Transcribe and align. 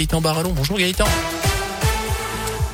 Gaëtan 0.00 0.20
Barallon. 0.20 0.52
Bonjour 0.52 0.78
Gaëtan. 0.78 1.06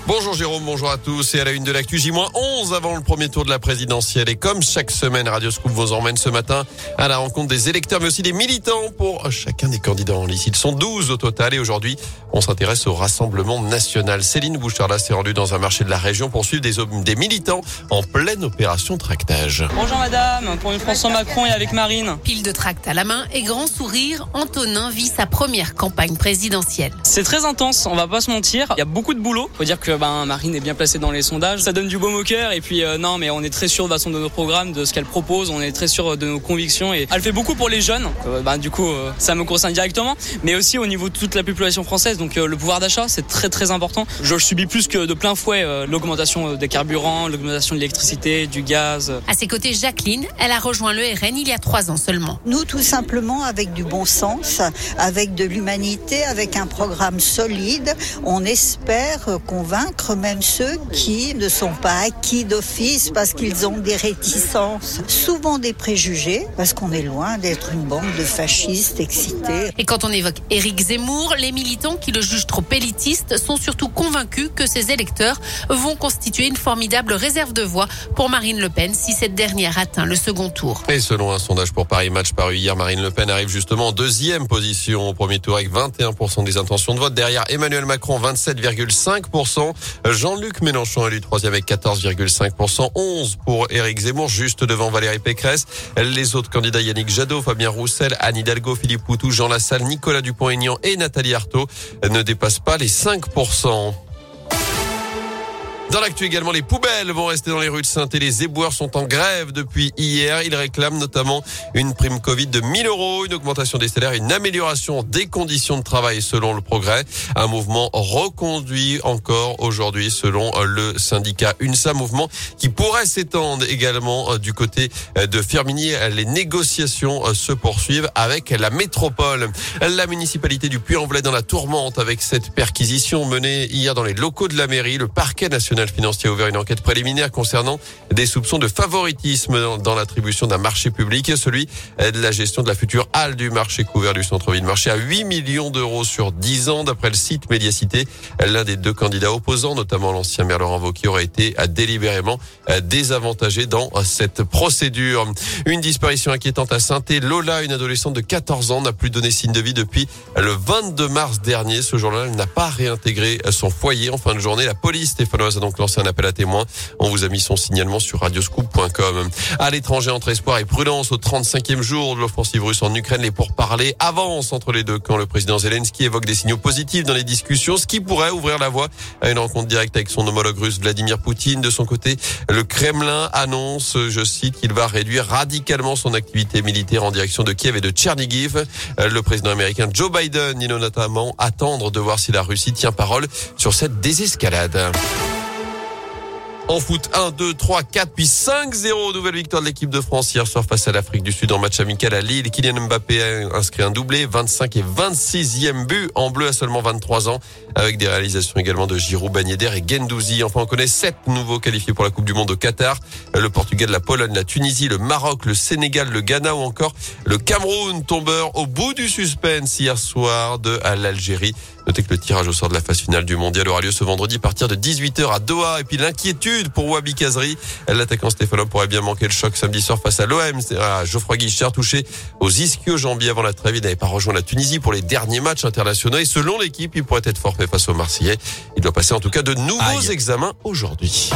Bonjour 0.07 0.35
Jérôme, 0.35 0.65
bonjour 0.67 0.91
à 0.91 0.99
tous 0.99 1.35
et 1.35 1.41
à 1.41 1.45
la 1.45 1.53
une 1.53 1.65
de 1.65 1.73
l'actu 1.73 1.97
J-11 1.97 2.75
avant 2.75 2.95
le 2.95 3.01
premier 3.01 3.31
tour 3.31 3.47
de 3.47 3.49
la 3.49 3.59
présidentielle 3.59 4.29
et 4.29 4.37
comme 4.37 4.61
chaque 4.63 4.91
semaine 4.91 5.27
Radio 5.27 5.51
Scoop 5.51 5.73
vous 5.73 5.95
emmène 5.95 6.19
ce 6.19 6.29
matin 6.29 6.67
à 6.99 7.09
la 7.09 7.17
rencontre 7.17 7.49
des 7.49 7.71
électeurs 7.71 8.01
mais 8.03 8.09
aussi 8.09 8.21
des 8.21 8.35
militants 8.35 8.91
pour 8.99 9.33
chacun 9.33 9.69
des 9.69 9.79
candidats 9.79 10.17
en 10.17 10.27
lice. 10.27 10.47
Ils 10.47 10.57
sont 10.57 10.73
12 10.73 11.11
au 11.11 11.17
total 11.17 11.55
et 11.55 11.59
aujourd'hui 11.59 11.97
on 12.35 12.43
s'intéresse 12.43 12.87
au 12.87 12.93
Rassemblement 12.93 13.63
National. 13.63 14.23
Céline 14.23 14.59
Boucharda 14.59 14.99
s'est 14.99 15.15
rendue 15.15 15.33
dans 15.33 15.55
un 15.55 15.59
marché 15.59 15.85
de 15.85 15.91
la 15.91 15.97
région 15.97 16.29
pour 16.29 16.45
suivre 16.45 16.63
des, 16.63 16.75
des 17.03 17.17
militants 17.17 17.63
en 17.89 18.03
pleine 18.03 18.45
opération 18.45 18.99
tractage. 18.99 19.65
Bonjour 19.75 19.97
madame, 19.97 20.59
pour 20.59 20.73
une 20.73 20.81
François 20.81 21.11
Macron 21.11 21.47
et 21.47 21.51
avec 21.51 21.73
Marine. 21.73 22.19
Pile 22.23 22.43
de 22.43 22.53
tracts 22.53 22.87
à 22.87 22.93
la 22.93 23.05
main 23.05 23.25
et 23.33 23.43
grand 23.43 23.67
sourire, 23.67 24.29
Antonin 24.35 24.91
vit 24.91 25.09
sa 25.09 25.25
première 25.25 25.75
campagne 25.75 26.17
présidentielle. 26.17 26.93
C'est 27.05 27.25
très 27.25 27.47
intense, 27.47 27.87
on 27.87 27.97
va 27.97 28.07
pas 28.07 28.21
se 28.21 28.31
mentir. 28.31 28.67
Il 28.77 28.81
y 28.81 28.83
a 28.83 28.85
beaucoup 28.85 29.15
de 29.15 29.21
boulot. 29.21 29.49
Faut 29.57 29.65
dire 29.65 29.81
que 29.81 29.94
ben, 29.99 30.25
Marine 30.27 30.55
est 30.55 30.61
bien 30.61 30.75
placée 30.75 30.99
dans 30.99 31.11
les 31.11 31.23
sondages. 31.23 31.61
Ça 31.61 31.73
donne 31.73 31.89
du 31.89 31.99
baume 31.99 32.15
au 32.15 32.23
cœur. 32.23 32.53
Et 32.53 32.61
puis, 32.61 32.83
euh, 32.83 32.99
non, 32.99 33.19
mais 33.19 33.31
on 33.31 33.43
est 33.43 33.51
très 33.51 33.69
sûr 33.69 33.85
de 33.85 33.93
façon 33.93 34.11
de 34.11 34.19
nos 34.19 34.29
programmes, 34.29 34.73
de 34.73 34.85
ce 34.85 34.93
qu'elle 34.93 35.05
propose. 35.05 35.51
On 35.51 35.61
est 35.61 35.73
très 35.73 35.89
sûr 35.89 36.17
de 36.17 36.27
nos 36.27 36.41
convictions. 36.41 36.95
Et 36.95 37.07
elle 37.11 37.23
fait 37.23 37.33
beaucoup 37.33 37.55
pour 37.55 37.69
les 37.69 37.81
jeunes. 37.81 38.09
Euh, 38.27 38.41
ben, 38.41 38.59
du 38.59 38.71
coup, 38.71 38.89
euh, 38.89 39.13
ça 39.19 39.35
me 39.35 39.45
concerne 39.45 39.73
directement. 39.73 40.17
Mais 40.43 40.55
aussi 40.55 40.79
au 40.79 40.87
niveau 40.87 41.09
de 41.09 41.17
toute 41.17 41.35
la 41.35 41.43
population 41.43 41.85
française. 41.85 42.19
Donc, 42.19 42.37
le 42.37 42.57
pouvoir 42.57 42.81
d'achat, 42.81 43.07
c'est 43.09 43.27
très, 43.27 43.49
très 43.49 43.71
important. 43.71 44.07
Je 44.23 44.39
subis 44.39 44.67
plus 44.67 44.89
que 44.89 45.07
de 45.07 45.15
plein 45.15 45.35
fouet 45.35 45.65
l'augmentation 45.87 46.55
des 46.55 46.69
carburants, 46.69 47.29
l'augmentation 47.29 47.75
de 47.75 47.81
l'électricité, 47.81 48.47
du 48.47 48.63
gaz. 48.63 49.13
À 49.29 49.35
ses 49.35 49.47
côtés, 49.47 49.73
Jacqueline, 49.75 50.27
elle 50.39 50.51
a 50.51 50.59
rejoint 50.59 50.93
le 50.93 51.03
RN 51.03 51.37
il 51.37 51.49
y 51.49 51.53
a 51.53 51.59
trois 51.59 51.91
ans 51.91 51.97
seulement. 51.97 52.39
Nous, 52.47 52.65
tout 52.65 52.83
simplement, 52.83 53.45
avec 53.45 53.73
du 53.73 53.85
bon 53.85 54.05
sens, 54.05 54.61
avec 54.99 55.35
de 55.35 55.45
l'humanité, 55.45 56.25
avec 56.25 56.57
un 56.57 56.67
programme 56.67 57.21
solide, 57.21 57.95
on 58.25 58.45
espère 58.45 59.39
convaincre 59.47 59.84
même 60.17 60.43
ceux 60.43 60.79
qui 60.93 61.35
ne 61.35 61.49
sont 61.49 61.73
pas 61.73 62.01
acquis 62.07 62.45
d'office 62.45 63.11
parce 63.13 63.33
qu'ils 63.33 63.67
ont 63.67 63.79
des 63.79 63.97
réticences, 63.97 65.01
souvent 65.09 65.59
des 65.59 65.73
préjugés, 65.73 66.47
parce 66.57 66.73
qu'on 66.73 66.93
est 66.93 67.03
loin 67.03 67.39
d'être 67.39 67.73
une 67.73 67.83
bande 67.83 68.05
de 68.19 68.25
fascistes 68.25 69.01
excités. 69.01 69.71
Et 69.79 69.85
quand 69.85 70.05
on 70.05 70.11
évoque 70.11 70.37
Éric 70.51 70.81
Zemmour, 70.81 71.35
les 71.39 71.53
militants 71.53 71.97
qui 71.97 72.13
le 72.13 72.21
jugent 72.21 72.47
trop 72.47 72.63
élitiste 72.71 73.39
sont 73.39 73.57
surtout 73.57 73.89
convaincus 73.89 74.51
que 74.55 74.67
ses 74.67 74.91
électeurs 74.91 75.41
vont 75.69 75.97
constituer 75.97 76.47
une 76.47 76.57
formidable 76.57 77.15
réserve 77.15 77.53
de 77.53 77.63
voix 77.63 77.89
pour 78.15 78.29
Marine 78.29 78.61
Le 78.61 78.69
Pen 78.69 78.93
si 78.95 79.13
cette 79.13 79.35
dernière 79.35 79.79
atteint 79.79 80.05
le 80.05 80.17
second 80.17 80.51
tour. 80.51 80.83
Et 80.89 81.01
selon 81.01 81.33
un 81.33 81.39
sondage 81.39 81.73
pour 81.73 81.87
Paris 81.87 82.11
Match 82.11 82.33
paru 82.33 82.57
hier, 82.57 82.77
Marine 82.77 83.03
Le 83.03 83.11
Pen 83.11 83.31
arrive 83.31 83.49
justement 83.49 83.89
en 83.89 83.93
deuxième 83.93 84.47
position 84.49 85.09
au 85.09 85.15
premier 85.15 85.39
tour 85.39 85.57
avec 85.57 85.73
21% 85.73 86.45
des 86.45 86.57
intentions 86.57 86.95
de 86.95 87.01
vote. 87.01 87.15
Derrière 87.15 87.45
Emmanuel 87.49 87.87
Macron, 87.87 88.21
27,5%. 88.21 89.74
Jean-Luc 90.09 90.63
Mélenchon 90.63 91.07
élu 91.07 91.21
troisième 91.21 91.53
avec 91.53 91.67
14,5%, 91.67 92.91
11 92.95 93.37
pour 93.45 93.71
Éric 93.71 94.01
Zemmour, 94.01 94.29
juste 94.29 94.65
devant 94.65 94.91
Valérie 94.91 95.19
Pécresse. 95.19 95.67
Les 95.97 96.37
autres 96.37 96.51
candidats 96.51 96.81
Yannick 96.81 97.09
Jadot, 97.09 97.43
Fabien 97.43 97.71
Roussel, 97.71 98.17
Anne 98.21 98.37
Hidalgo, 98.37 98.75
Philippe 98.75 99.05
Poutou, 99.05 99.31
Jean 99.31 99.49
Lassalle, 99.49 99.83
Nicolas 99.85 100.21
Dupont-Aignan 100.21 100.79
et 100.83 100.97
Nathalie 100.97 101.35
Arthaud 101.35 101.67
ne 102.09 102.23
dépassent 102.23 102.61
pas 102.61 102.77
les 102.77 102.89
5%. 102.89 103.95
Dans 105.95 106.01
l'actu 106.01 106.25
également, 106.25 106.51
les 106.51 106.63
poubelles 106.63 107.13
vont 107.13 107.27
rester 107.27 107.51
dans 107.51 107.61
les 107.61 107.69
rues 107.69 107.83
de 107.83 107.87
saint 107.87 108.09
et 108.09 108.19
Les 108.19 108.43
éboueurs 108.43 108.73
sont 108.73 108.97
en 108.97 109.05
grève 109.05 109.53
depuis 109.53 109.93
hier. 109.97 110.43
Ils 110.43 110.57
réclament 110.57 110.99
notamment 110.99 111.45
une 111.73 111.95
prime 111.95 112.21
Covid 112.21 112.49
de 112.49 112.61
1000 112.61 112.89
euros, 112.89 113.25
une 113.25 113.35
augmentation 113.35 113.79
des 113.79 113.87
salaires, 113.87 114.13
une 114.13 114.33
amélioration 114.33 115.05
des 115.05 115.27
conditions 115.27 115.79
de 115.79 115.85
travail 115.85 116.21
selon 116.21 116.53
le 116.53 116.63
progrès. 116.63 117.05
Un 117.37 117.47
mouvement 117.47 117.91
reconduit 117.93 118.99
encore 119.05 119.61
aujourd'hui 119.61 120.11
selon 120.11 120.51
le 120.65 120.99
syndicat 120.99 121.55
UNSA. 121.61 121.93
Mouvement 121.93 122.29
qui 122.59 122.71
pourrait 122.71 123.07
s'étendre 123.07 123.65
également 123.71 124.33
euh, 124.33 124.39
du 124.39 124.53
côté 124.53 124.91
euh, 125.17 125.29
de 125.29 125.41
Firmini. 125.43 125.93
Les 126.11 126.25
négociations 126.25 127.25
euh, 127.25 127.35
se 127.35 127.53
poursuivent 127.53 128.11
avec 128.17 128.51
la 128.51 128.71
métropole. 128.71 129.49
La 129.81 130.09
municipalité 130.09 130.69
du 130.69 130.81
Puy-en-Velay 130.81 131.23
dans 131.23 131.31
la 131.31 131.43
tourmente 131.43 132.01
avec 132.01 132.21
cette 132.21 132.51
perquisition 132.51 133.27
menée 133.27 133.67
hier 133.67 133.95
dans 133.95 134.03
les 134.03 134.15
locaux 134.15 134.49
de 134.49 134.57
la 134.57 134.67
mairie. 134.67 134.99
Le 134.99 135.07
parquet 135.07 135.49
national 135.49 135.84
financier 135.91 136.29
a 136.29 136.33
ouvert 136.33 136.49
une 136.49 136.57
enquête 136.57 136.83
préliminaire 136.83 137.31
concernant 137.31 137.79
des 138.13 138.27
soupçons 138.27 138.59
de 138.59 138.69
favoritisme 138.69 139.79
dans, 139.79 139.95
l'attribution 139.95 140.47
d'un 140.47 140.59
marché 140.59 140.91
public, 140.91 141.33
celui 141.37 141.69
de 141.99 142.21
la 142.21 142.33
gestion 142.33 142.63
de 142.63 142.69
la 142.69 142.75
future 142.75 143.09
halle 143.13 143.37
du 143.37 143.51
marché 143.51 143.85
couvert 143.85 144.15
du 144.15 144.25
centre-ville. 144.25 144.65
Marché 144.65 144.91
à 144.91 144.97
8 144.97 145.25
millions 145.25 145.71
d'euros 145.71 146.05
sur 146.05 146.33
10 146.33 146.69
ans, 146.69 146.85
d'après 146.85 147.11
le 147.11 147.17
site 147.17 147.49
Médiacité. 147.51 148.07
L'un 148.45 148.65
des 148.65 148.77
deux 148.77 148.93
candidats 148.93 149.33
opposants, 149.33 149.75
notamment 149.75 150.13
l'ancien 150.13 150.45
maire 150.45 150.59
Laurent 150.59 150.81
Wauquiez, 150.81 151.09
aurait 151.09 151.25
été 151.25 151.55
délibérément 151.69 152.39
désavantagé 152.83 153.67
dans 153.67 153.91
cette 154.05 154.43
procédure. 154.43 155.33
Une 155.67 155.81
disparition 155.81 156.33
inquiétante 156.33 156.73
à 156.73 156.81
saint 156.81 157.03
Lola, 157.23 157.63
une 157.63 157.73
adolescente 157.73 158.15
de 158.15 158.21
14 158.21 158.71
ans, 158.71 158.81
n'a 158.81 158.93
plus 158.93 159.11
donné 159.11 159.31
signe 159.31 159.53
de 159.53 159.61
vie 159.61 159.75
depuis 159.75 160.09
le 160.37 160.53
22 160.53 161.09
mars 161.09 161.41
dernier. 161.41 161.83
Ce 161.83 161.97
jour-là, 161.97 162.27
elle 162.27 162.37
n'a 162.37 162.47
pas 162.47 162.69
réintégré 162.69 163.39
son 163.51 163.71
foyer 163.71 164.11
en 164.11 164.19
fin 164.19 164.35
de 164.35 164.39
journée. 164.39 164.65
La 164.65 164.75
police 164.75 165.11
stéphanoise 165.11 165.57
a 165.57 165.61
donc 165.61 165.74
lancé 165.79 166.01
un 166.01 166.07
appel 166.07 166.27
à 166.27 166.33
témoins. 166.33 166.65
On 166.99 167.09
vous 167.09 167.25
a 167.25 167.29
mis 167.29 167.41
son 167.41 167.57
signalement 167.57 167.99
sur 167.99 168.21
radioscoop.com. 168.21 169.29
À 169.59 169.71
l'étranger, 169.71 170.11
entre 170.11 170.29
espoir 170.29 170.59
et 170.59 170.65
prudence, 170.65 171.13
au 171.13 171.17
35e 171.17 171.83
jour 171.83 172.17
de 172.17 172.21
l'offensive 172.21 172.65
russe 172.65 172.83
en 172.83 172.95
Ukraine, 172.95 173.23
les 173.23 173.31
pourparlers 173.31 173.97
avancent 173.99 174.53
entre 174.53 174.73
les 174.73 174.85
deux 174.85 174.99
camps. 174.99 175.17
Le 175.17 175.27
président 175.27 175.59
Zelensky 175.59 176.05
évoque 176.05 176.27
des 176.27 176.35
signaux 176.35 176.57
positifs 176.57 177.05
dans 177.05 177.15
les 177.15 177.25
discussions, 177.25 177.77
ce 177.77 177.87
qui 177.87 178.01
pourrait 178.01 178.31
ouvrir 178.31 178.59
la 178.59 178.69
voie 178.69 178.89
à 179.21 179.31
une 179.31 179.39
rencontre 179.39 179.69
directe 179.69 179.97
avec 179.97 180.11
son 180.11 180.27
homologue 180.27 180.59
russe 180.59 180.79
Vladimir 180.79 181.19
Poutine. 181.19 181.61
De 181.61 181.71
son 181.71 181.85
côté, 181.85 182.17
le 182.51 182.65
Kremlin 182.65 183.31
annonce, 183.33 183.97
je 184.09 184.25
cite, 184.25 184.61
qu'il 184.61 184.73
va 184.73 184.87
réduire 184.87 185.27
radicalement 185.27 185.97
son 185.97 186.15
activité 186.15 186.63
militaire 186.63 187.05
en 187.05 187.11
direction 187.11 187.43
de 187.43 187.53
Kiev 187.53 187.77
et 187.77 187.81
de 187.81 187.91
Tchernigiv. 187.91 188.65
Le 188.99 189.23
président 189.23 189.51
américain 189.51 189.89
Joe 189.93 190.11
Biden 190.11 190.59
dit 190.59 190.69
notamment 190.69 191.35
attendre 191.39 191.91
de 191.91 192.01
voir 192.01 192.19
si 192.19 192.33
la 192.33 192.43
Russie 192.43 192.73
tient 192.73 192.93
parole 192.93 193.27
sur 193.57 193.75
cette 193.75 194.01
désescalade. 194.01 194.93
En 196.67 196.81
foot, 196.81 197.11
1, 197.13 197.33
2, 197.33 197.53
3, 197.53 197.83
4, 197.83 198.13
puis 198.13 198.25
5-0. 198.25 199.13
Nouvelle 199.13 199.35
victoire 199.35 199.61
de 199.61 199.67
l'équipe 199.67 199.91
de 199.91 200.01
France 200.01 200.35
hier 200.35 200.47
soir 200.47 200.65
face 200.67 200.89
à 200.89 200.93
l'Afrique 200.93 201.23
du 201.23 201.31
Sud 201.31 201.53
en 201.53 201.59
match 201.59 201.79
amical 201.79 202.15
à 202.15 202.23
Lille. 202.23 202.51
Kylian 202.51 202.87
Mbappé 202.87 203.23
a 203.23 203.55
inscrit 203.55 203.83
un 203.83 203.91
doublé, 203.91 204.25
25 204.25 204.77
et 204.77 204.83
26e 204.83 205.85
but 205.85 206.11
en 206.15 206.31
bleu 206.31 206.49
à 206.49 206.53
seulement 206.55 206.81
23 206.81 207.29
ans, 207.29 207.39
avec 207.75 207.99
des 207.99 208.09
réalisations 208.09 208.57
également 208.57 208.87
de 208.87 208.97
Giroud, 208.97 209.31
Bagnéder 209.31 209.69
et 209.77 209.85
Gendouzi. 209.87 210.43
Enfin, 210.43 210.61
on 210.63 210.67
connaît 210.67 210.87
sept 210.87 211.17
nouveaux 211.27 211.59
qualifiés 211.61 211.93
pour 211.93 212.03
la 212.03 212.11
Coupe 212.11 212.25
du 212.25 212.33
Monde 212.33 212.51
au 212.51 212.57
Qatar. 212.57 212.97
Le 213.35 213.51
Portugal, 213.51 213.91
la 213.91 214.01
Pologne, 214.01 214.33
la 214.35 214.45
Tunisie, 214.45 214.89
le 214.89 214.97
Maroc, 214.97 215.45
le 215.45 215.55
Sénégal, 215.55 216.09
le 216.09 216.23
Ghana 216.23 216.55
ou 216.55 216.61
encore 216.61 216.95
le 217.27 217.37
Cameroun, 217.37 218.05
tombeur 218.07 218.57
au 218.57 218.67
bout 218.67 218.95
du 218.95 219.11
suspense 219.11 219.79
hier 219.81 219.99
soir 219.99 220.59
de 220.59 220.81
l'Algérie. 220.97 221.55
Notez 221.87 222.03
que 222.03 222.09
le 222.09 222.19
tirage 222.19 222.49
au 222.49 222.55
sort 222.55 222.71
de 222.71 222.75
la 222.75 222.81
phase 222.81 223.01
finale 223.01 223.27
du 223.27 223.37
mondial 223.37 223.69
aura 223.69 223.83
lieu 223.83 223.93
ce 223.93 224.05
vendredi 224.05 224.37
à 224.37 224.39
partir 224.39 224.69
de 224.69 224.75
18h 224.75 225.31
à 225.31 225.39
Doha. 225.39 225.81
Et 225.81 225.85
puis 225.85 225.99
l'inquiétude 225.99 226.54
pour 226.73 226.87
Wabi 226.87 227.15
Kazri. 227.15 227.59
L'attaquant 227.89 228.31
Stéphano 228.31 228.67
pourrait 228.67 228.87
bien 228.87 229.01
manquer 229.01 229.27
le 229.27 229.33
choc 229.33 229.57
samedi 229.57 229.83
soir 229.83 229.99
face 230.03 230.21
à 230.21 230.27
l'OM. 230.27 230.61
Geoffroy 231.05 231.37
Guichard 231.37 231.73
touché 231.73 232.07
aux 232.41 232.51
ischio-jambiers 232.51 233.31
avant 233.31 233.43
la 233.43 233.53
trêve. 233.53 233.77
Il 233.77 233.83
n'avait 233.83 233.97
pas 233.97 234.07
rejoint 234.07 234.35
la 234.35 234.43
Tunisie 234.43 234.79
pour 234.79 234.93
les 234.93 235.03
derniers 235.03 235.41
matchs 235.41 235.65
internationaux. 235.65 236.19
Et 236.19 236.25
selon 236.25 236.59
l'équipe, 236.59 236.93
il 236.95 237.05
pourrait 237.05 237.23
être 237.25 237.39
forfait 237.39 237.67
face 237.67 237.89
aux 237.89 237.95
Marseillais. 237.95 238.37
Il 238.77 238.83
doit 238.83 238.93
passer 238.93 239.15
en 239.15 239.21
tout 239.21 239.31
cas 239.31 239.43
de 239.43 239.55
nouveaux 239.55 240.01
examens 240.11 240.53
aujourd'hui. 240.65 241.31